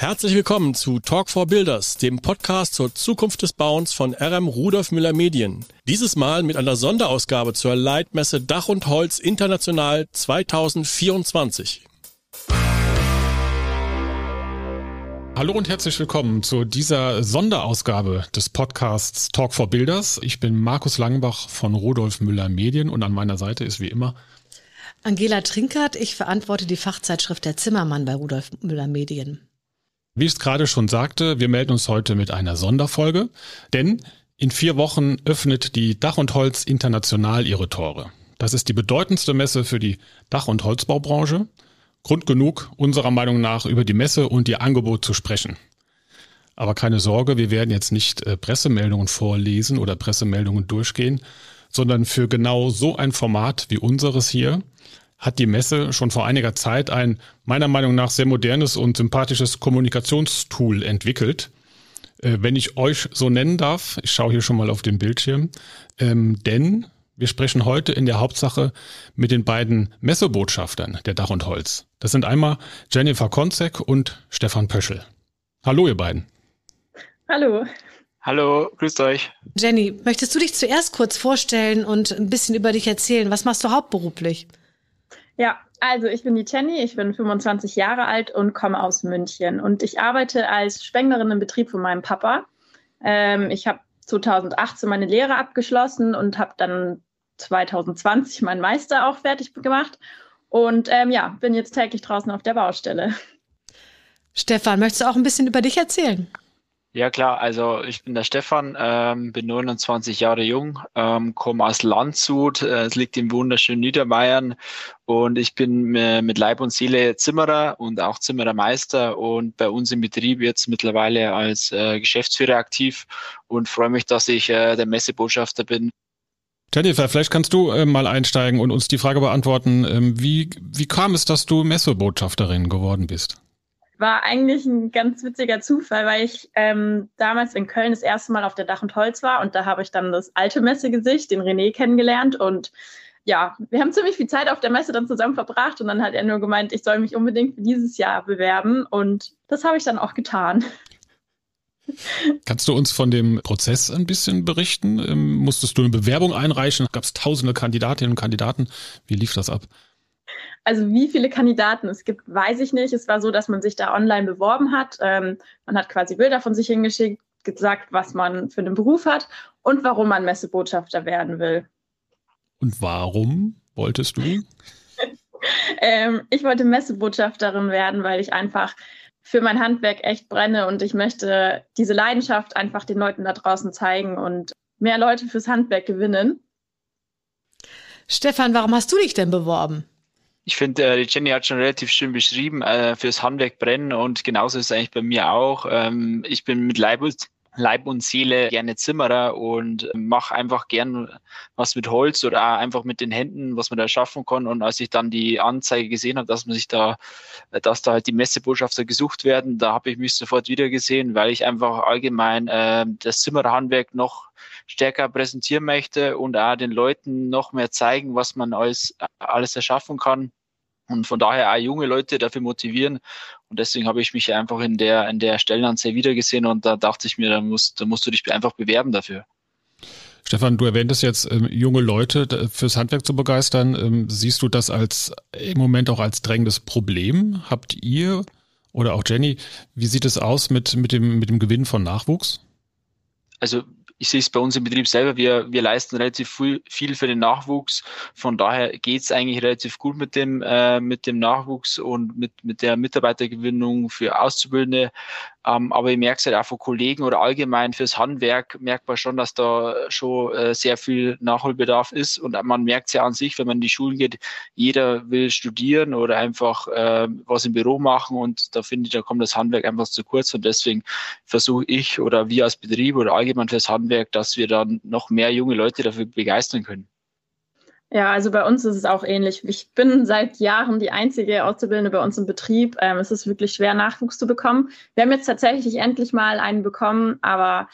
[0.00, 4.92] Herzlich willkommen zu Talk for Builders, dem Podcast zur Zukunft des Bauens von RM Rudolf
[4.92, 5.62] Müller Medien.
[5.86, 11.84] Dieses Mal mit einer Sonderausgabe zur Leitmesse Dach und Holz International 2024.
[15.36, 20.18] Hallo und herzlich willkommen zu dieser Sonderausgabe des Podcasts Talk for Builders.
[20.22, 24.14] Ich bin Markus Langenbach von Rudolf Müller Medien und an meiner Seite ist wie immer
[25.02, 25.94] Angela Trinkert.
[25.94, 29.46] Ich verantworte die Fachzeitschrift Der Zimmermann bei Rudolf Müller Medien.
[30.14, 33.28] Wie ich es gerade schon sagte, wir melden uns heute mit einer Sonderfolge,
[33.72, 34.00] denn
[34.36, 38.10] in vier Wochen öffnet die Dach und Holz International ihre Tore.
[38.38, 41.46] Das ist die bedeutendste Messe für die Dach- und Holzbaubranche.
[42.02, 45.56] Grund genug, unserer Meinung nach, über die Messe und ihr Angebot zu sprechen.
[46.56, 51.20] Aber keine Sorge, wir werden jetzt nicht äh, Pressemeldungen vorlesen oder Pressemeldungen durchgehen,
[51.68, 54.62] sondern für genau so ein Format wie unseres hier
[55.20, 59.60] hat die Messe schon vor einiger Zeit ein meiner Meinung nach sehr modernes und sympathisches
[59.60, 61.50] Kommunikationstool entwickelt.
[62.22, 65.50] Äh, wenn ich euch so nennen darf, ich schaue hier schon mal auf den Bildschirm,
[65.98, 68.72] ähm, denn wir sprechen heute in der Hauptsache
[69.14, 71.84] mit den beiden Messebotschaftern der Dach und Holz.
[71.98, 72.56] Das sind einmal
[72.90, 75.04] Jennifer Konzek und Stefan Pöschel.
[75.64, 76.26] Hallo, ihr beiden.
[77.28, 77.66] Hallo.
[78.22, 79.30] Hallo, grüßt euch.
[79.58, 83.30] Jenny, möchtest du dich zuerst kurz vorstellen und ein bisschen über dich erzählen?
[83.30, 84.46] Was machst du hauptberuflich?
[85.40, 89.58] Ja, also ich bin die Jenny, ich bin 25 Jahre alt und komme aus München.
[89.58, 92.44] Und ich arbeite als Spenglerin im Betrieb von meinem Papa.
[93.02, 97.02] Ähm, ich habe 2018 meine Lehre abgeschlossen und habe dann
[97.38, 99.98] 2020 meinen Meister auch fertig gemacht.
[100.50, 103.14] Und ähm, ja, bin jetzt täglich draußen auf der Baustelle.
[104.34, 106.30] Stefan, möchtest du auch ein bisschen über dich erzählen?
[106.92, 111.84] Ja klar, also ich bin der Stefan, ähm, bin 29 Jahre jung, ähm, komme aus
[111.84, 114.56] Landshut, äh, es liegt im wunderschönen Niederbayern
[115.04, 119.92] und ich bin äh, mit Leib und Seele Zimmerer und auch Zimmerermeister und bei uns
[119.92, 123.06] im Betrieb jetzt mittlerweile als äh, Geschäftsführer aktiv
[123.46, 125.90] und freue mich, dass ich äh, der Messebotschafter bin.
[126.74, 130.86] Jennifer, vielleicht kannst du äh, mal einsteigen und uns die Frage beantworten, ähm, wie, wie
[130.86, 133.36] kam es, dass du Messebotschafterin geworden bist?
[134.00, 138.44] War eigentlich ein ganz witziger Zufall, weil ich ähm, damals in Köln das erste Mal
[138.44, 141.42] auf der Dach und Holz war und da habe ich dann das alte Messegesicht, den
[141.42, 142.72] René, kennengelernt und
[143.24, 146.14] ja, wir haben ziemlich viel Zeit auf der Messe dann zusammen verbracht und dann hat
[146.14, 149.84] er nur gemeint, ich soll mich unbedingt für dieses Jahr bewerben und das habe ich
[149.84, 150.64] dann auch getan.
[152.46, 154.98] Kannst du uns von dem Prozess ein bisschen berichten?
[154.98, 156.86] Ähm, musstest du eine Bewerbung einreichen?
[156.92, 158.68] Gab es tausende Kandidatinnen und Kandidaten?
[159.06, 159.62] Wie lief das ab?
[160.64, 162.92] Also wie viele Kandidaten es gibt, weiß ich nicht.
[162.92, 164.98] Es war so, dass man sich da online beworben hat.
[165.00, 169.28] Ähm, man hat quasi Bilder von sich hingeschickt, gesagt, was man für einen Beruf hat
[169.62, 171.66] und warum man Messebotschafter werden will.
[172.60, 174.22] Und warum wolltest du?
[175.80, 178.76] ähm, ich wollte Messebotschafterin werden, weil ich einfach
[179.22, 183.72] für mein Handwerk echt brenne und ich möchte diese Leidenschaft einfach den Leuten da draußen
[183.72, 186.40] zeigen und mehr Leute fürs Handwerk gewinnen.
[188.08, 189.84] Stefan, warum hast du dich denn beworben?
[190.50, 194.58] Ich finde, äh, Jenny hat schon relativ schön beschrieben, äh, fürs Handwerk brennen und genauso
[194.58, 195.64] ist es eigentlich bei mir auch.
[195.70, 201.08] Ähm, ich bin mit Leib und, Leib und Seele gerne Zimmerer und mache einfach gern
[201.54, 204.48] was mit Holz oder auch einfach mit den Händen, was man da schaffen kann.
[204.48, 206.96] Und als ich dann die Anzeige gesehen habe, dass man sich da,
[207.52, 211.30] dass da halt die Messebotschafter gesucht werden, da habe ich mich sofort wieder gesehen, weil
[211.30, 214.30] ich einfach allgemein äh, das Zimmererhandwerk noch
[214.66, 219.96] stärker präsentieren möchte und auch den Leuten noch mehr zeigen, was man alles, alles erschaffen
[219.96, 220.32] kann.
[220.90, 222.98] Und von daher auch junge Leute dafür motivieren.
[223.48, 227.06] Und deswegen habe ich mich einfach in der, in der Stellenanzeige wiedergesehen und da dachte
[227.06, 229.24] ich mir, da musst, da musst du dich einfach bewerben dafür.
[230.24, 233.74] Stefan, du erwähntest jetzt, ähm, junge Leute fürs Handwerk zu begeistern.
[233.74, 237.42] Ähm, siehst du das als im Moment auch als drängendes Problem?
[237.50, 238.24] Habt ihr
[238.72, 239.36] oder auch Jenny,
[239.74, 242.40] wie sieht es aus mit, mit, dem, mit dem Gewinn von Nachwuchs?
[243.40, 243.62] Also
[244.00, 247.06] ich sehe es bei uns im Betrieb selber, wir, wir leisten relativ viel, viel für
[247.06, 247.84] den Nachwuchs.
[248.14, 252.32] Von daher geht es eigentlich relativ gut mit dem, äh, mit dem Nachwuchs und mit,
[252.42, 254.90] mit der Mitarbeitergewinnung für Auszubildende.
[255.46, 258.96] Ähm, aber ich merke es halt auch von Kollegen oder allgemein fürs Handwerk, merkt man
[258.96, 262.18] schon, dass da schon äh, sehr viel Nachholbedarf ist.
[262.18, 264.18] Und man merkt es ja an sich, wenn man in die Schulen geht,
[264.54, 268.18] jeder will studieren oder einfach äh, was im Büro machen.
[268.18, 270.34] Und da finde ich, da kommt das Handwerk einfach zu kurz.
[270.34, 270.82] Und deswegen
[271.24, 275.32] versuche ich oder wir als Betrieb oder allgemein fürs Handwerk, dass wir dann noch mehr
[275.32, 276.88] junge Leute dafür begeistern können.
[277.92, 279.44] Ja, also bei uns ist es auch ähnlich.
[279.44, 282.76] Ich bin seit Jahren die einzige Auszubildende bei uns im Betrieb.
[282.80, 284.70] Ähm, es ist wirklich schwer, Nachwuchs zu bekommen.
[284.94, 287.68] Wir haben jetzt tatsächlich endlich mal einen bekommen, aber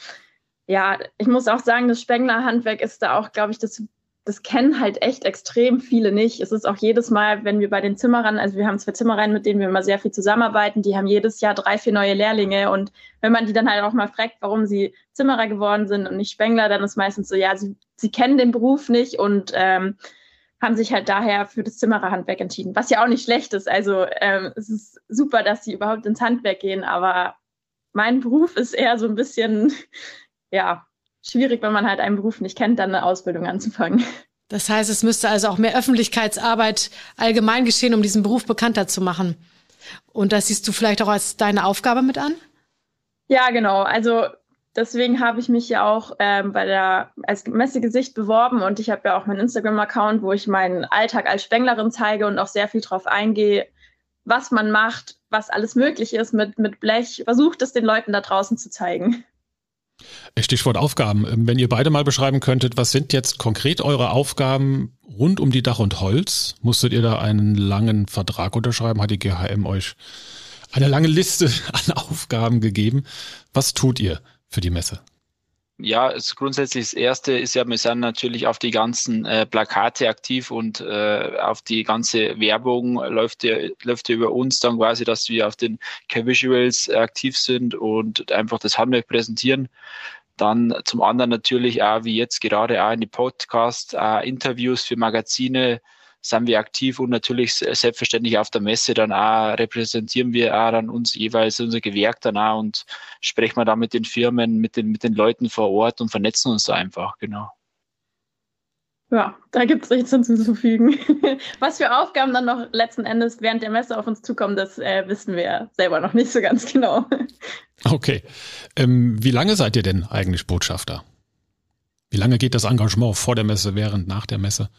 [0.65, 3.83] ja, ich muss auch sagen, das Spengler-Handwerk ist da auch, glaube ich, das
[4.27, 6.41] das kennen halt echt extrem viele nicht.
[6.41, 9.31] Es ist auch jedes Mal, wenn wir bei den Zimmerern, also wir haben zwei Zimmererinnen,
[9.31, 12.69] mit denen wir immer sehr viel zusammenarbeiten, die haben jedes Jahr drei, vier neue Lehrlinge.
[12.69, 12.91] Und
[13.21, 16.33] wenn man die dann halt auch mal fragt, warum sie Zimmerer geworden sind und nicht
[16.33, 19.95] Spengler, dann ist meistens so, ja, sie, sie kennen den Beruf nicht und ähm,
[20.61, 23.69] haben sich halt daher für das Zimmererhandwerk entschieden, was ja auch nicht schlecht ist.
[23.69, 27.35] Also ähm, es ist super, dass sie überhaupt ins Handwerk gehen, aber
[27.93, 29.71] mein Beruf ist eher so ein bisschen,
[30.51, 30.86] ja,
[31.29, 34.03] schwierig, wenn man halt einen Beruf nicht kennt, dann eine Ausbildung anzufangen.
[34.49, 39.01] Das heißt, es müsste also auch mehr Öffentlichkeitsarbeit allgemein geschehen, um diesen Beruf bekannter zu
[39.01, 39.35] machen.
[40.13, 42.33] Und das siehst du vielleicht auch als deine Aufgabe mit an?
[43.27, 43.83] Ja, genau.
[43.83, 44.25] Also
[44.75, 49.01] deswegen habe ich mich ja auch ähm, bei der als Messegesicht beworben und ich habe
[49.05, 52.81] ja auch meinen Instagram-Account, wo ich meinen Alltag als Spenglerin zeige und auch sehr viel
[52.81, 53.67] darauf eingehe,
[54.23, 57.23] was man macht, was alles möglich ist mit, mit Blech.
[57.25, 59.25] Versucht es den Leuten da draußen zu zeigen.
[60.39, 61.25] Stichwort Aufgaben.
[61.25, 65.51] Ähm, wenn ihr beide mal beschreiben könntet, was sind jetzt konkret eure Aufgaben rund um
[65.51, 66.55] die Dach und Holz?
[66.61, 69.01] Musstet ihr da einen langen Vertrag unterschreiben?
[69.01, 69.95] Hat die GHM euch
[70.71, 73.03] eine lange Liste an Aufgaben gegeben?
[73.53, 75.01] Was tut ihr für die Messe?
[75.79, 80.09] Ja, es grundsätzlich das erste ist ja, wir sind natürlich auf die ganzen äh, Plakate
[80.09, 85.03] aktiv und äh, auf die ganze Werbung läuft ja, läuft ja über uns dann quasi,
[85.03, 85.77] dass wir auf den
[86.09, 89.69] K-Visuals aktiv sind und einfach das Handwerk präsentieren.
[90.35, 95.81] Dann zum anderen natürlich auch, wie jetzt gerade auch in die Podcasts, Interviews für Magazine,
[96.29, 100.89] sind wir aktiv und natürlich selbstverständlich auf der Messe dann auch repräsentieren wir auch dann
[100.89, 102.85] uns jeweils unser Gewerk dann auch und
[103.21, 106.51] sprechen wir da mit den Firmen, mit den, mit den Leuten vor Ort und vernetzen
[106.51, 107.49] uns da einfach, genau.
[109.09, 110.97] Ja, da gibt es nichts hinzuzufügen.
[111.59, 115.07] Was für Aufgaben dann noch letzten Endes während der Messe auf uns zukommen, das äh,
[115.07, 117.05] wissen wir selber noch nicht so ganz genau.
[117.83, 118.23] Okay.
[118.75, 121.03] Ähm, wie lange seid ihr denn eigentlich Botschafter?
[122.09, 124.71] Wie lange geht das Engagement vor der Messe, während, nach der Messe?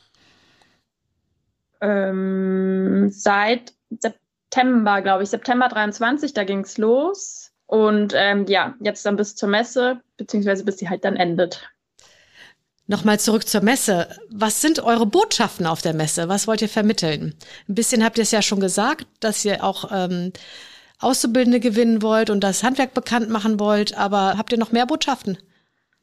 [1.81, 7.53] Ähm, seit September, glaube ich, September 23, da ging es los.
[7.67, 11.69] Und ähm, ja, jetzt dann bis zur Messe, beziehungsweise bis sie halt dann endet.
[12.87, 14.09] Nochmal zurück zur Messe.
[14.31, 16.31] Was sind eure Botschaften auf der Messe?
[16.31, 17.35] Was wollt ihr vermitteln?
[17.69, 20.33] Ein bisschen habt ihr es ja schon gesagt, dass ihr auch ähm,
[20.99, 25.37] Auszubildende gewinnen wollt und das Handwerk bekannt machen wollt, aber habt ihr noch mehr Botschaften?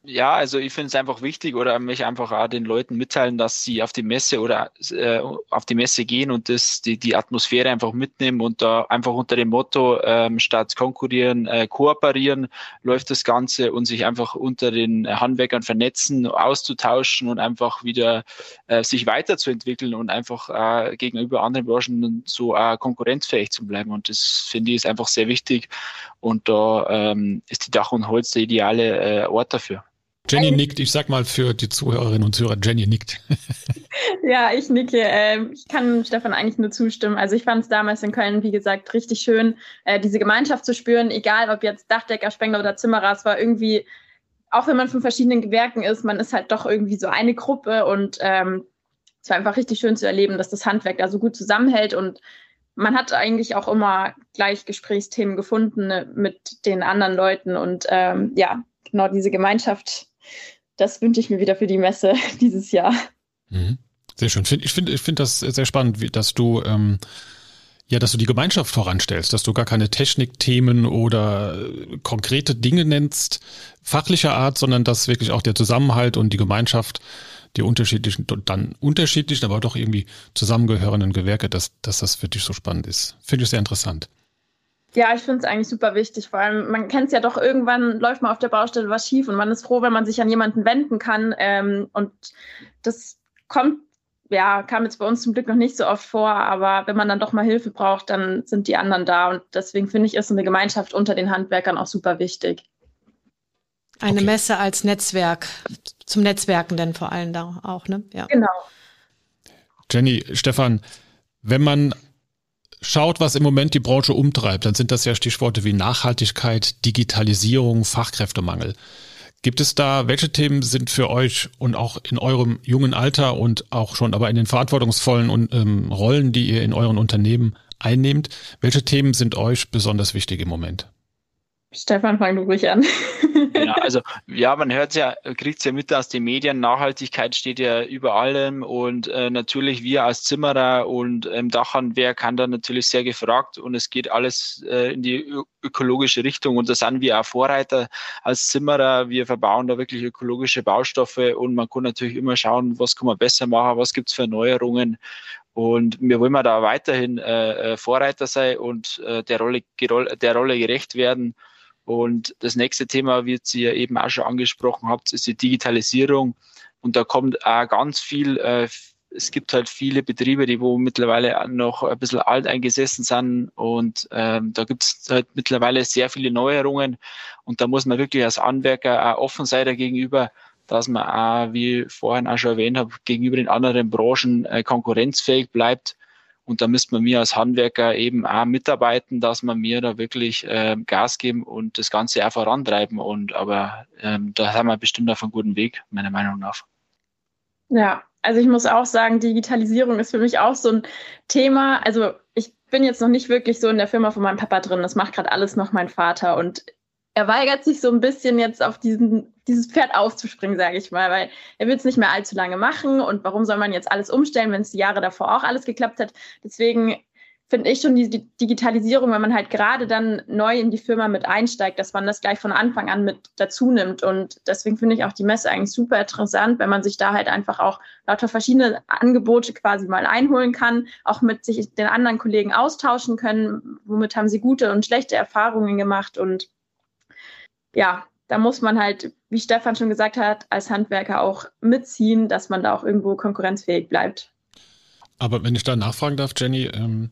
[0.08, 3.64] Ja, also ich finde es einfach wichtig oder mich einfach auch den Leuten mitteilen, dass
[3.64, 5.20] sie auf die Messe oder äh,
[5.50, 9.36] auf die Messe gehen und das, die, die Atmosphäre einfach mitnehmen und da einfach unter
[9.36, 12.48] dem Motto ähm, statt konkurrieren, äh, kooperieren
[12.84, 18.24] läuft das Ganze und sich einfach unter den Handwerkern vernetzen, auszutauschen und einfach wieder
[18.68, 23.92] äh, sich weiterzuentwickeln und einfach äh, gegenüber anderen Branchen so äh, konkurrenzfähig zu bleiben.
[23.92, 25.70] Und das finde ich ist einfach sehr wichtig
[26.20, 29.84] und da ähm, ist die Dach und Holz der ideale äh, Ort dafür.
[30.28, 33.22] Jenny nickt, ich sag mal für die Zuhörerinnen und Zuhörer, Jenny nickt.
[34.24, 34.98] ja, ich nicke.
[35.00, 37.18] Ähm, ich kann Stefan eigentlich nur zustimmen.
[37.18, 40.74] Also ich fand es damals in Köln, wie gesagt, richtig schön, äh, diese Gemeinschaft zu
[40.74, 43.86] spüren, egal ob jetzt Dachdecker, Spengler oder Zimmerer, es war irgendwie,
[44.50, 47.86] auch wenn man von verschiedenen Gewerken ist, man ist halt doch irgendwie so eine Gruppe
[47.86, 48.66] und ähm,
[49.22, 52.20] es war einfach richtig schön zu erleben, dass das Handwerk da so gut zusammenhält und
[52.76, 58.34] man hat eigentlich auch immer gleich Gesprächsthemen gefunden ne, mit den anderen Leuten und ähm,
[58.36, 60.08] ja, genau diese Gemeinschaft
[60.78, 62.94] das wünsche ich mir wieder für die Messe dieses Jahr.
[63.50, 63.78] Mhm.
[64.18, 64.44] Sehr schön.
[64.62, 67.00] Ich finde ich finde das sehr spannend, dass du ähm,
[67.88, 72.84] ja, dass du die Gemeinschaft voranstellst, dass du gar keine Technikthemen oder äh, konkrete Dinge
[72.84, 73.42] nennst,
[73.84, 77.00] fachlicher Art, sondern dass wirklich auch der Zusammenhalt und die Gemeinschaft,
[77.58, 82.54] die unterschiedlichen, dann unterschiedlichen, aber doch irgendwie zusammengehörenden Gewerke, dass, dass das für dich so
[82.54, 83.18] spannend ist.
[83.22, 84.10] Finde ich sehr interessant.
[84.96, 86.30] Ja, ich finde es eigentlich super wichtig.
[86.30, 89.28] Vor allem, man kennt es ja doch, irgendwann läuft man auf der Baustelle was schief
[89.28, 91.36] und man ist froh, wenn man sich an jemanden wenden kann.
[91.38, 92.12] Ähm, und
[92.82, 93.18] das
[93.50, 93.80] kommt,
[94.30, 97.10] ja, kam jetzt bei uns zum Glück noch nicht so oft vor, aber wenn man
[97.10, 99.30] dann doch mal Hilfe braucht, dann sind die anderen da.
[99.30, 102.64] Und deswegen finde ich, ist eine Gemeinschaft unter den Handwerkern auch super wichtig.
[104.00, 104.26] Eine okay.
[104.26, 105.48] Messe als Netzwerk,
[106.06, 108.04] zum Netzwerken denn vor allem da auch, ne?
[108.14, 108.26] Ja.
[108.28, 108.48] Genau.
[109.92, 110.82] Jenny, Stefan,
[111.42, 111.94] wenn man
[112.86, 117.86] schaut, was im Moment die Branche umtreibt, dann sind das ja Stichworte wie Nachhaltigkeit, Digitalisierung,
[117.86, 118.76] Fachkräftemangel.
[119.42, 123.72] Gibt es da, welche Themen sind für euch und auch in eurem jungen Alter und
[123.72, 128.30] auch schon aber in den verantwortungsvollen ähm, Rollen, die ihr in euren Unternehmen einnehmt,
[128.62, 130.88] welche Themen sind euch besonders wichtig im Moment?
[131.76, 132.86] Stefan, fang du ruhig an.
[133.54, 137.60] genau, also ja, man hört ja, kriegt es ja mit aus den Medien, Nachhaltigkeit steht
[137.60, 142.88] ja über allem und äh, natürlich wir als Zimmerer und ähm, Dachhandwerk haben da natürlich
[142.88, 147.20] sehr gefragt und es geht alles äh, in die ökologische Richtung und da sind wir
[147.20, 147.88] auch Vorreiter
[148.24, 149.10] als Zimmerer.
[149.10, 153.18] Wir verbauen da wirklich ökologische Baustoffe und man kann natürlich immer schauen, was kann man
[153.18, 154.98] besser machen, was gibt es für Erneuerungen
[155.56, 160.60] und wir wollen da weiterhin äh, äh, Vorreiter sein und äh, der, Rolle, der Rolle
[160.60, 161.34] gerecht werden.
[161.86, 166.36] Und das nächste Thema, wie ihr eben auch schon angesprochen habt, ist die Digitalisierung.
[166.82, 168.68] Und da kommt auch ganz viel, äh,
[169.12, 173.52] es gibt halt viele Betriebe, die wo mittlerweile noch ein bisschen alt eingesessen sind.
[173.56, 176.98] Und ähm, da gibt es halt mittlerweile sehr viele Neuerungen.
[177.44, 180.32] Und da muss man wirklich als Anwerker auch offen sein dagegenüber
[180.68, 185.50] dass man auch, wie vorhin auch schon erwähnt habe, gegenüber den anderen Branchen äh, konkurrenzfähig
[185.52, 185.96] bleibt.
[186.46, 190.46] Und da müsste man mir als Handwerker eben auch mitarbeiten, dass man mir da wirklich
[190.46, 193.00] äh, Gas geben und das Ganze auch vorantreiben.
[193.00, 196.64] Und aber ähm, da haben wir bestimmt auf einem guten Weg, meiner Meinung nach.
[197.70, 200.84] Ja, also ich muss auch sagen, Digitalisierung ist für mich auch so ein
[201.28, 201.80] Thema.
[201.84, 204.82] Also ich bin jetzt noch nicht wirklich so in der Firma von meinem Papa drin.
[204.82, 206.38] Das macht gerade alles noch mein Vater.
[206.38, 206.64] Und
[207.16, 211.10] er weigert sich so ein bisschen jetzt auf diesen, dieses Pferd aufzuspringen, sage ich mal,
[211.10, 214.10] weil er will es nicht mehr allzu lange machen und warum soll man jetzt alles
[214.10, 216.14] umstellen, wenn es die Jahre davor auch alles geklappt hat.
[216.44, 216.98] Deswegen
[217.50, 221.08] finde ich schon die, die Digitalisierung, wenn man halt gerade dann neu in die Firma
[221.08, 224.04] mit einsteigt, dass man das gleich von Anfang an mit dazu nimmt.
[224.04, 227.28] Und deswegen finde ich auch die Messe eigentlich super interessant, wenn man sich da halt
[227.28, 232.52] einfach auch lauter verschiedene Angebote quasi mal einholen kann, auch mit sich den anderen Kollegen
[232.52, 236.50] austauschen können, womit haben sie gute und schlechte Erfahrungen gemacht und
[237.76, 242.50] ja, da muss man halt, wie Stefan schon gesagt hat, als Handwerker auch mitziehen, dass
[242.50, 244.32] man da auch irgendwo konkurrenzfähig bleibt.
[245.20, 247.12] Aber wenn ich da nachfragen darf, Jenny, ähm,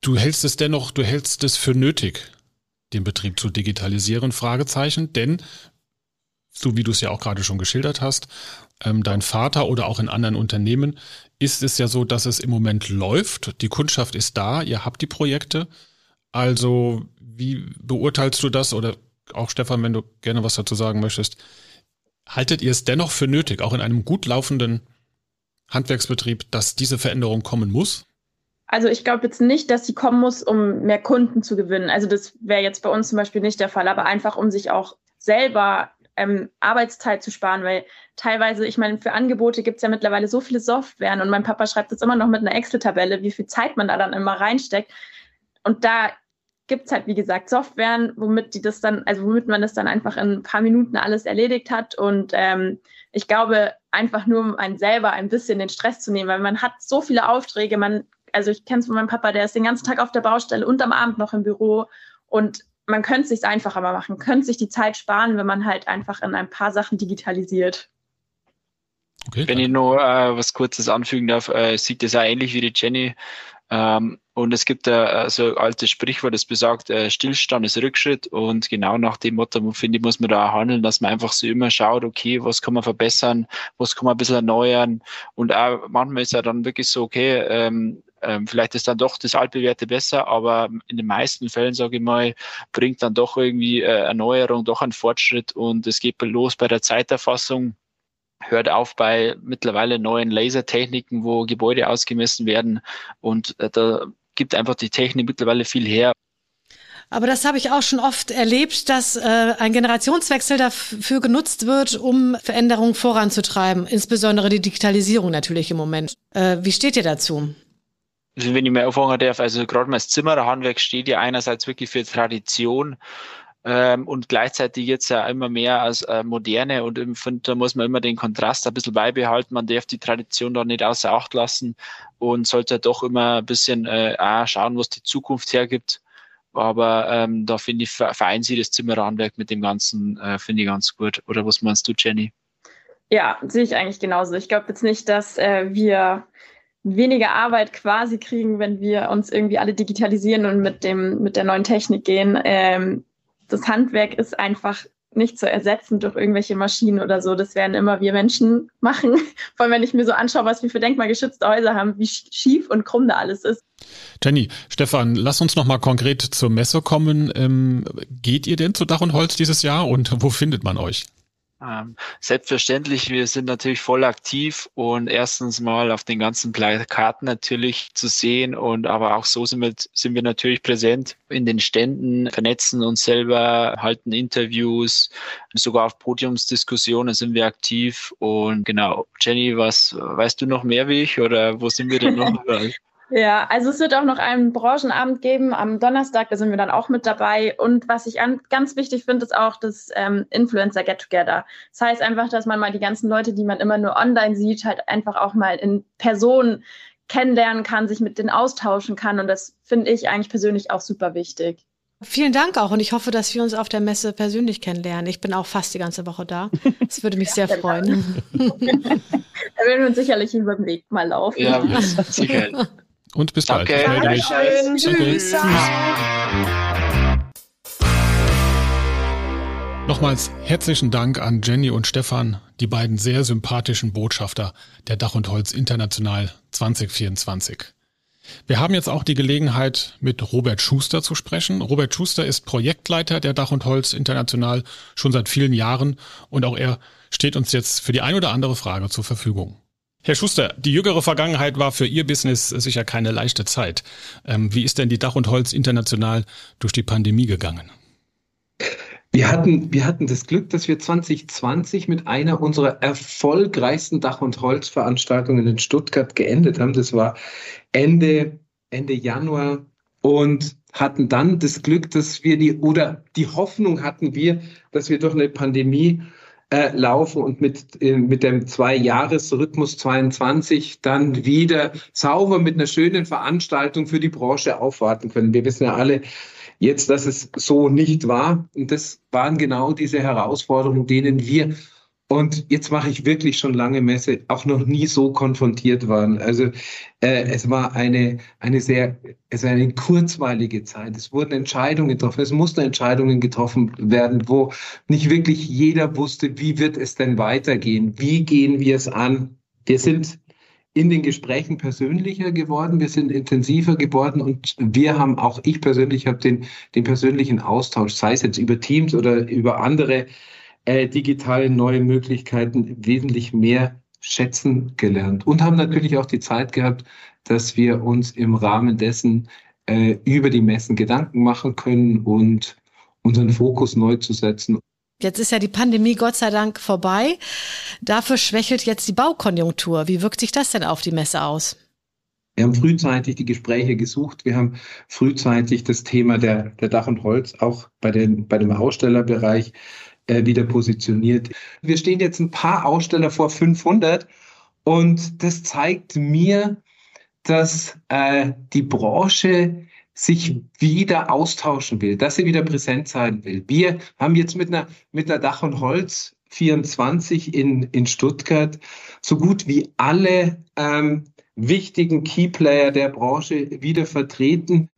[0.00, 2.30] du hältst es dennoch, du hältst es für nötig,
[2.92, 5.42] den Betrieb zu digitalisieren, Fragezeichen, denn
[6.52, 8.28] so wie du es ja auch gerade schon geschildert hast,
[8.82, 10.98] ähm, dein Vater oder auch in anderen Unternehmen
[11.38, 15.02] ist es ja so, dass es im Moment läuft, die Kundschaft ist da, ihr habt
[15.02, 15.68] die Projekte,
[16.32, 17.04] also
[17.36, 18.96] wie beurteilst du das oder
[19.32, 21.36] auch Stefan, wenn du gerne was dazu sagen möchtest,
[22.28, 24.86] haltet ihr es dennoch für nötig, auch in einem gut laufenden
[25.68, 28.06] Handwerksbetrieb, dass diese Veränderung kommen muss?
[28.66, 31.88] Also ich glaube jetzt nicht, dass sie kommen muss, um mehr Kunden zu gewinnen.
[31.88, 34.70] Also das wäre jetzt bei uns zum Beispiel nicht der Fall, aber einfach um sich
[34.70, 37.84] auch selber ähm, Arbeitszeit zu sparen, weil
[38.16, 41.66] teilweise, ich meine, für Angebote gibt es ja mittlerweile so viele Softwaren und mein Papa
[41.66, 44.90] schreibt jetzt immer noch mit einer Excel-Tabelle, wie viel Zeit man da dann immer reinsteckt.
[45.62, 46.10] Und da
[46.66, 49.86] gibt es halt, wie gesagt, Softwaren, womit die das dann, also womit man das dann
[49.86, 51.96] einfach in ein paar Minuten alles erledigt hat.
[51.96, 52.80] Und ähm,
[53.12, 56.62] ich glaube, einfach nur um einen selber ein bisschen den Stress zu nehmen, weil man
[56.62, 59.64] hat so viele Aufträge, man, also ich kenne es von meinem Papa, der ist den
[59.64, 61.86] ganzen Tag auf der Baustelle und am Abend noch im Büro
[62.26, 65.64] und man könnte es sich einfacher mal machen, könnte sich die Zeit sparen, wenn man
[65.64, 67.90] halt einfach in ein paar Sachen digitalisiert.
[69.28, 72.60] Okay, Wenn ich noch äh, was Kurzes anfügen darf, äh, sieht das auch ähnlich wie
[72.60, 73.14] die Jenny.
[73.70, 78.26] Ähm, und es gibt äh, so ein altes Sprichwort, das besagt, äh, Stillstand ist Rückschritt.
[78.26, 81.32] Und genau nach dem Motto, finde ich, muss man da auch handeln, dass man einfach
[81.32, 83.46] so immer schaut, okay, was kann man verbessern,
[83.78, 85.02] was kann man ein bisschen erneuern.
[85.34, 89.18] Und auch manchmal ist ja dann wirklich so, okay, ähm, ähm, vielleicht ist dann doch
[89.18, 92.34] das altbewährte besser, aber in den meisten Fällen, sage ich mal,
[92.72, 96.82] bringt dann doch irgendwie äh, Erneuerung, doch einen Fortschritt und es geht los bei der
[96.82, 97.74] Zeiterfassung
[98.50, 102.80] hört auf bei mittlerweile neuen Lasertechniken, wo Gebäude ausgemessen werden.
[103.20, 106.12] Und äh, da gibt einfach die Technik mittlerweile viel her.
[107.08, 111.96] Aber das habe ich auch schon oft erlebt, dass äh, ein Generationswechsel dafür genutzt wird,
[111.96, 116.14] um Veränderungen voranzutreiben, insbesondere die Digitalisierung natürlich im Moment.
[116.34, 117.54] Äh, wie steht ihr dazu?
[118.36, 121.88] Also wenn ich mal auffangen darf, also gerade mal das Zimmererhandwerk steht ja einerseits wirklich
[121.88, 122.96] für Tradition
[123.68, 127.74] ähm, und gleichzeitig jetzt ja immer mehr als äh, moderne und ich finde, da muss
[127.74, 129.54] man immer den Kontrast ein bisschen beibehalten.
[129.54, 131.74] Man darf die Tradition da nicht außer Acht lassen
[132.18, 136.00] und sollte doch immer ein bisschen äh, auch schauen, was die Zukunft hergibt.
[136.52, 140.68] Aber ähm, da finde ich, vereinen sie das Zimmerhandwerk mit dem Ganzen, äh, finde ich
[140.68, 141.20] ganz gut.
[141.26, 142.32] Oder was meinst du, Jenny?
[143.10, 144.34] Ja, sehe ich eigentlich genauso.
[144.34, 146.24] Ich glaube jetzt nicht, dass äh, wir
[146.84, 151.42] weniger Arbeit quasi kriegen, wenn wir uns irgendwie alle digitalisieren und mit dem mit der
[151.42, 152.38] neuen Technik gehen.
[152.44, 153.04] Ähm,
[153.48, 154.84] das Handwerk ist einfach
[155.16, 157.34] nicht zu ersetzen durch irgendwelche Maschinen oder so.
[157.34, 159.16] Das werden immer wir Menschen machen.
[159.56, 162.68] Vor allem, wenn ich mir so anschaue, was wir für denkmalgeschützte Häuser haben, wie schief
[162.68, 163.62] und krumm da alles ist.
[164.22, 167.32] Jenny, Stefan, lass uns noch mal konkret zur Messe kommen.
[167.34, 167.84] Ähm,
[168.22, 171.06] geht ihr denn zu Dach und Holz dieses Jahr und wo findet man euch?
[171.62, 177.94] Ähm, selbstverständlich, wir sind natürlich voll aktiv und erstens mal auf den ganzen Plakaten natürlich
[177.94, 182.30] zu sehen und aber auch so sind wir, sind wir natürlich präsent in den Ständen,
[182.30, 185.08] vernetzen uns selber, halten Interviews,
[185.54, 189.06] sogar auf Podiumsdiskussionen sind wir aktiv und genau.
[189.18, 192.44] Jenny, was weißt du noch mehr wie ich oder wo sind wir denn noch?
[193.10, 196.70] Ja, also es wird auch noch einen Branchenabend geben am Donnerstag, da sind wir dann
[196.70, 197.54] auch mit dabei.
[197.56, 201.44] Und was ich an, ganz wichtig finde, ist auch das ähm, Influencer Get Together.
[201.70, 204.64] Das heißt einfach, dass man mal die ganzen Leute, die man immer nur online sieht,
[204.64, 206.64] halt einfach auch mal in Person
[207.08, 209.20] kennenlernen kann, sich mit denen austauschen kann.
[209.20, 211.64] Und das finde ich eigentlich persönlich auch super wichtig.
[212.02, 215.06] Vielen Dank auch und ich hoffe, dass wir uns auf der Messe persönlich kennenlernen.
[215.06, 216.50] Ich bin auch fast die ganze Woche da.
[216.86, 218.22] Das würde mich sehr freuen.
[218.32, 221.40] da werden wir uns sicherlich über den Weg mal laufen.
[221.40, 222.68] Ja, sicher.
[223.16, 223.72] Und bis Danke.
[223.72, 223.82] bald.
[223.82, 224.24] Ich melde mich.
[224.28, 224.76] Dankeschön.
[224.76, 225.30] Tschüss.
[225.30, 225.40] Tschüss.
[229.88, 234.52] Nochmals herzlichen Dank an Jenny und Stefan, die beiden sehr sympathischen Botschafter
[234.88, 237.64] der Dach und Holz International 2024.
[238.46, 241.62] Wir haben jetzt auch die Gelegenheit, mit Robert Schuster zu sprechen.
[241.62, 244.64] Robert Schuster ist Projektleiter der Dach und Holz International
[244.96, 245.96] schon seit vielen Jahren
[246.28, 246.80] und auch er
[247.10, 249.56] steht uns jetzt für die ein oder andere Frage zur Verfügung.
[250.06, 253.82] Herr Schuster, die jüngere Vergangenheit war für Ihr Business sicher keine leichte Zeit.
[254.24, 256.24] Ähm, wie ist denn die Dach und Holz international
[256.60, 257.72] durch die Pandemie gegangen?
[259.10, 264.40] Wir hatten, wir hatten das Glück, dass wir 2020 mit einer unserer erfolgreichsten Dach- und
[264.40, 266.72] Holzveranstaltungen in Stuttgart geendet haben.
[266.72, 267.16] Das war
[267.72, 268.38] Ende,
[268.70, 269.66] Ende Januar
[270.02, 275.00] und hatten dann das Glück, dass wir die oder die Hoffnung hatten wir, dass wir
[275.00, 276.00] durch eine Pandemie
[276.50, 283.04] äh, laufen und mit, äh, mit dem Zwei-Jahres-Rhythmus 22 dann wieder sauber mit einer schönen
[283.04, 285.34] Veranstaltung für die Branche aufwarten können.
[285.34, 286.02] Wir wissen ja alle
[286.58, 288.48] jetzt, dass es so nicht war.
[288.54, 291.54] Und das waren genau diese Herausforderungen, denen wir
[292.08, 296.18] und jetzt mache ich wirklich schon lange Messe, auch noch nie so konfrontiert waren.
[296.18, 296.44] Also
[297.00, 298.96] äh, es war eine, eine sehr,
[299.28, 300.96] es war eine kurzweilige Zeit.
[300.96, 304.52] Es wurden Entscheidungen getroffen, es mussten Entscheidungen getroffen werden, wo
[304.86, 309.36] nicht wirklich jeder wusste, wie wird es denn weitergehen, wie gehen wir es an.
[309.66, 310.20] Wir sind
[310.74, 316.06] in den Gesprächen persönlicher geworden, wir sind intensiver geworden und wir haben, auch ich persönlich
[316.06, 316.44] habe den,
[316.74, 320.06] den persönlichen Austausch, sei es jetzt über Teams oder über andere
[320.66, 326.84] äh, digitale neue Möglichkeiten wesentlich mehr schätzen gelernt und haben natürlich auch die Zeit gehabt,
[327.24, 329.28] dass wir uns im Rahmen dessen
[329.66, 332.56] äh, über die Messen Gedanken machen können und
[333.02, 334.58] unseren Fokus neu zu setzen.
[335.02, 337.18] Jetzt ist ja die Pandemie Gott sei Dank vorbei.
[337.82, 339.88] Dafür schwächelt jetzt die Baukonjunktur.
[339.88, 341.56] Wie wirkt sich das denn auf die Messe aus?
[342.34, 344.24] Wir haben frühzeitig die Gespräche gesucht.
[344.24, 344.56] Wir haben
[344.88, 349.52] frühzeitig das Thema der, der Dach und Holz auch bei, den, bei dem Ausstellerbereich
[350.08, 351.30] wieder positioniert.
[351.62, 354.06] Wir stehen jetzt ein paar Aussteller vor 500
[354.64, 356.56] und das zeigt mir,
[357.22, 363.42] dass äh, die Branche sich wieder austauschen will, dass sie wieder präsent sein will.
[363.48, 368.58] Wir haben jetzt mit einer, mit einer Dach und Holz 24 in, in Stuttgart
[369.00, 374.68] so gut wie alle ähm, wichtigen Keyplayer der Branche wieder vertreten.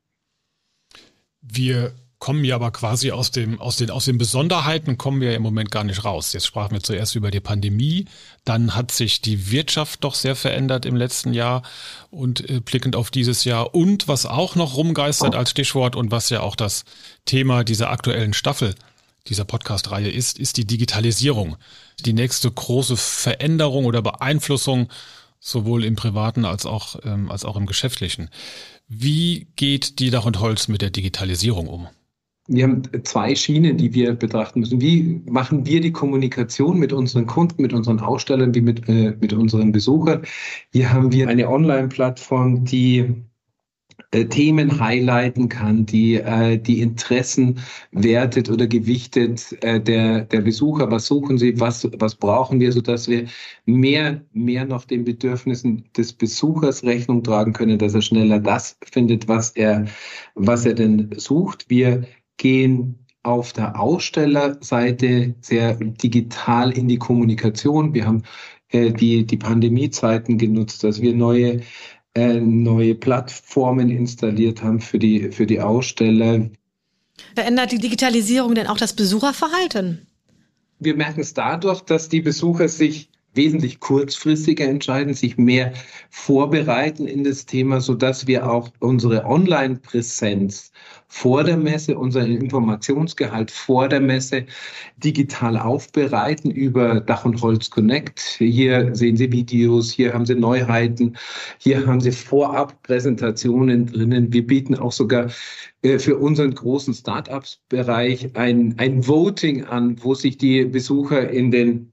[1.41, 5.43] Wir kommen ja aber quasi aus dem, aus den, aus den Besonderheiten kommen wir im
[5.43, 6.33] Moment gar nicht raus.
[6.33, 8.07] Jetzt sprachen wir zuerst über die Pandemie,
[8.45, 11.63] dann hat sich die Wirtschaft doch sehr verändert im letzten Jahr
[12.11, 16.31] und äh, blickend auf dieses Jahr und was auch noch rumgeistert als Stichwort und was
[16.31, 16.85] ja auch das
[17.25, 18.75] Thema dieser aktuellen Staffel
[19.29, 21.57] dieser Podcast-Reihe ist, ist die Digitalisierung.
[22.05, 24.89] Die nächste große Veränderung oder Beeinflussung
[25.41, 28.29] sowohl im privaten als auch, ähm, als auch im geschäftlichen.
[28.89, 31.89] Wie geht die Dach und Holz mit der Digitalisierung um?
[32.49, 34.81] Wir haben zwei Schienen, die wir betrachten müssen.
[34.81, 39.33] Wie machen wir die Kommunikation mit unseren Kunden, mit unseren Ausstellern, wie mit, äh, mit
[39.35, 40.23] unseren Besuchern?
[40.73, 43.27] Hier haben wir eine Online-Plattform, die
[44.13, 47.59] äh, Themen highlighten kann, die äh, die Interessen
[47.93, 50.91] wertet oder gewichtet äh, der, der Besucher.
[50.91, 53.27] Was suchen sie, was, was brauchen wir, sodass wir
[53.67, 59.29] mehr, mehr noch den Bedürfnissen des Besuchers Rechnung tragen können, dass er schneller das findet,
[59.29, 59.85] was er,
[60.35, 61.67] was er denn sucht.
[61.69, 62.07] Wir
[62.39, 67.93] gehen auf der Ausstellerseite sehr digital in die Kommunikation.
[67.93, 68.23] Wir haben
[68.71, 71.61] äh, die, die Pandemiezeiten genutzt, dass wir neue,
[72.15, 76.49] äh, neue Plattformen installiert haben für die, für die Aussteller.
[77.35, 80.07] Verändert die Digitalisierung denn auch das Besucherverhalten?
[80.79, 85.73] Wir merken es dadurch, dass die Besucher sich wesentlich kurzfristiger entscheiden, sich mehr
[86.11, 90.73] vorbereiten in das Thema, so dass wir auch unsere Online-Präsenz
[91.07, 94.45] vor der Messe, unseren Informationsgehalt vor der Messe
[94.97, 98.21] digital aufbereiten über Dach und Holz Connect.
[98.39, 101.17] Hier sehen Sie Videos, hier haben Sie Neuheiten,
[101.59, 104.33] hier haben Sie Vorab-Präsentationen drinnen.
[104.33, 105.31] Wir bieten auch sogar
[105.83, 111.93] äh, für unseren großen Startups-Bereich ein, ein Voting an, wo sich die Besucher in den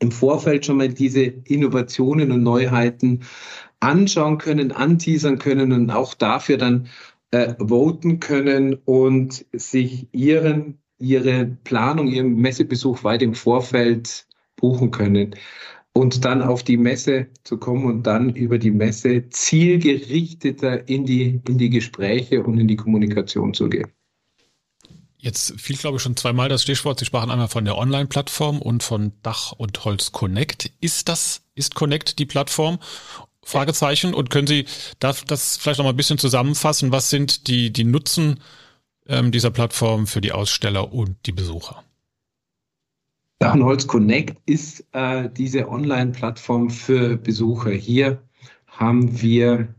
[0.00, 3.24] im Vorfeld schon mal diese Innovationen und Neuheiten
[3.80, 6.88] anschauen können, anteasern können und auch dafür dann
[7.30, 15.34] äh, voten können und sich ihren, ihre Planung, ihren Messebesuch weit im Vorfeld buchen können
[15.92, 21.40] und dann auf die Messe zu kommen und dann über die Messe zielgerichteter in die,
[21.48, 23.92] in die Gespräche und in die Kommunikation zu gehen.
[25.20, 27.00] Jetzt fiel, glaube ich, schon zweimal das Stichwort.
[27.00, 30.70] Sie sprachen einmal von der Online-Plattform und von Dach und Holz Connect.
[30.80, 32.78] Ist das, ist Connect die Plattform?
[33.42, 34.14] Fragezeichen.
[34.14, 34.66] Und können Sie
[35.00, 36.92] das, das vielleicht noch mal ein bisschen zusammenfassen?
[36.92, 38.40] Was sind die, die Nutzen
[39.08, 41.82] ähm, dieser Plattform für die Aussteller und die Besucher?
[43.40, 47.70] Dach und Holz Connect ist äh, diese Online-Plattform für Besucher.
[47.70, 48.22] Hier
[48.66, 49.74] haben wir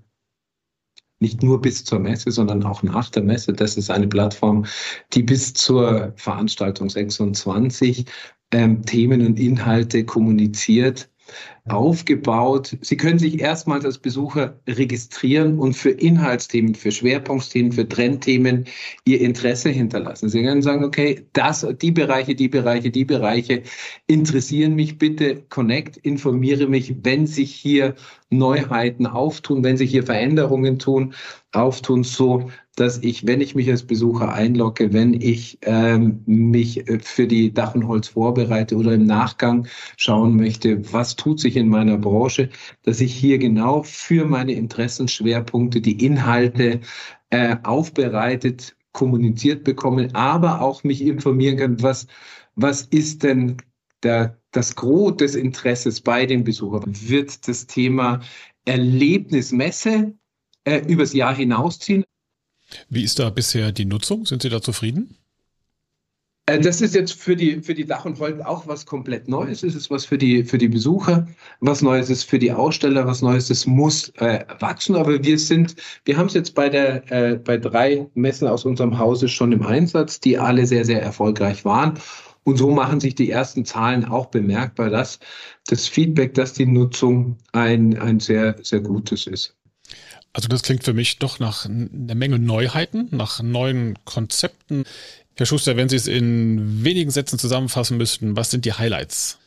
[1.20, 3.54] nicht nur bis zur Messe, sondern auch nach der Messe.
[3.54, 4.66] Das ist eine Plattform,
[5.14, 8.06] die bis zur Veranstaltung 26
[8.52, 11.10] ähm, Themen und Inhalte kommuniziert
[11.68, 12.78] aufgebaut.
[12.82, 18.66] Sie können sich erstmals als Besucher registrieren und für Inhaltsthemen, für Schwerpunktthemen, für Trendthemen
[19.06, 20.30] Ihr Interesse hinterlassen.
[20.30, 23.64] Sie können sagen, okay, das, die Bereiche, die Bereiche, die Bereiche
[24.08, 25.44] interessieren mich bitte.
[25.50, 27.96] Connect, informiere mich, wenn sich hier
[28.30, 31.14] Neuheiten auftun, wenn sich hier Veränderungen tun,
[31.52, 37.00] auftun, so dass ich, wenn ich mich als Besucher einlogge, wenn ich ähm, mich äh,
[37.00, 41.68] für die Dach und Holz vorbereite oder im Nachgang schauen möchte, was tut sich in
[41.68, 42.50] meiner Branche,
[42.84, 46.80] dass ich hier genau für meine Interessenschwerpunkte die Inhalte
[47.32, 52.08] äh, aufbereitet, kommuniziert bekomme, aber auch mich informieren kann, was,
[52.56, 53.58] was ist denn
[54.04, 56.84] der, das Gros des Interesses bei den Besuchern?
[56.86, 58.22] Wird das Thema
[58.64, 60.14] Erlebnismesse
[60.64, 62.06] äh, übers Jahr hinausziehen?
[62.90, 64.26] Wie ist da bisher die Nutzung?
[64.26, 65.18] Sind Sie da zufrieden?
[66.50, 69.64] Äh, das ist jetzt für die, für die Dach und Holz auch was komplett Neues.
[69.64, 71.28] Es ist was für die, für die Besucher,
[71.60, 74.96] was Neues ist für die Aussteller, was Neues ist, muss äh, wachsen.
[74.96, 78.98] Aber wir sind, wir haben es jetzt bei der, äh, bei drei Messen aus unserem
[78.98, 82.00] Hause schon im Einsatz, die alle sehr, sehr erfolgreich waren.
[82.44, 85.20] Und so machen sich die ersten Zahlen auch bemerkbar, dass
[85.68, 89.59] das Feedback, dass die Nutzung ein, ein sehr, sehr gutes ist.
[90.34, 94.86] Also das klingt für mich doch nach einer Menge Neuheiten, nach neuen Konzepten.
[95.36, 99.40] Herr Schuster, wenn Sie es in wenigen Sätzen zusammenfassen müssten, was sind die Highlights?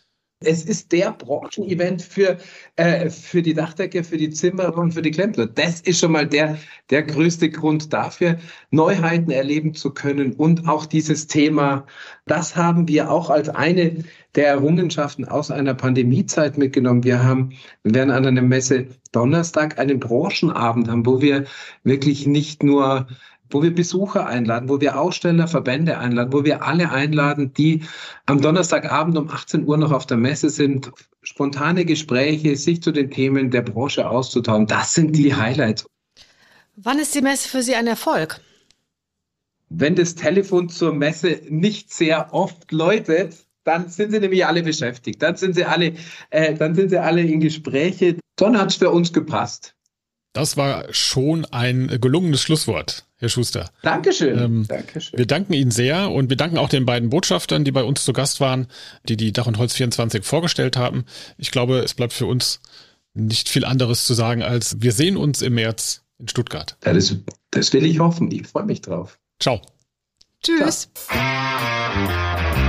[0.44, 2.38] Es ist der Branchenevent für,
[2.76, 5.46] äh, für die Dachdecker, für die Zimmerer und für die Klempler.
[5.46, 6.58] Das ist schon mal der,
[6.90, 8.38] der größte Grund dafür,
[8.70, 11.86] Neuheiten erleben zu können und auch dieses Thema,
[12.26, 17.04] das haben wir auch als eine der Errungenschaften aus einer Pandemiezeit mitgenommen.
[17.04, 17.50] Wir haben,
[17.82, 21.44] wir werden an einer Messe Donnerstag einen Branchenabend haben, wo wir
[21.84, 23.06] wirklich nicht nur
[23.52, 27.82] wo wir Besucher einladen, wo wir Aussteller, Verbände einladen, wo wir alle einladen, die
[28.26, 30.90] am Donnerstagabend um 18 Uhr noch auf der Messe sind,
[31.22, 34.66] spontane Gespräche, sich zu den Themen der Branche auszutauschen.
[34.66, 35.86] Das sind die Highlights.
[36.76, 38.40] Wann ist die Messe für Sie ein Erfolg?
[39.68, 45.22] Wenn das Telefon zur Messe nicht sehr oft läutet, dann sind sie nämlich alle beschäftigt.
[45.22, 45.94] Dann sind sie alle,
[46.30, 48.18] äh, dann sind sie alle in Gespräche.
[48.36, 49.74] Dann hat es für uns gepasst.
[50.32, 53.70] Das war schon ein gelungenes Schlusswort, Herr Schuster.
[53.82, 54.38] Dankeschön.
[54.38, 55.18] Ähm, Dankeschön.
[55.18, 58.14] Wir danken Ihnen sehr und wir danken auch den beiden Botschaftern, die bei uns zu
[58.14, 58.66] Gast waren,
[59.08, 61.04] die die Dach und Holz 24 vorgestellt haben.
[61.36, 62.60] Ich glaube, es bleibt für uns
[63.12, 66.78] nicht viel anderes zu sagen, als wir sehen uns im März in Stuttgart.
[66.84, 67.14] Ja, das,
[67.50, 68.30] das will ich hoffen.
[68.30, 69.18] Ich freue mich drauf.
[69.38, 69.60] Ciao.
[70.42, 70.88] Tschüss.
[70.94, 72.68] Ciao.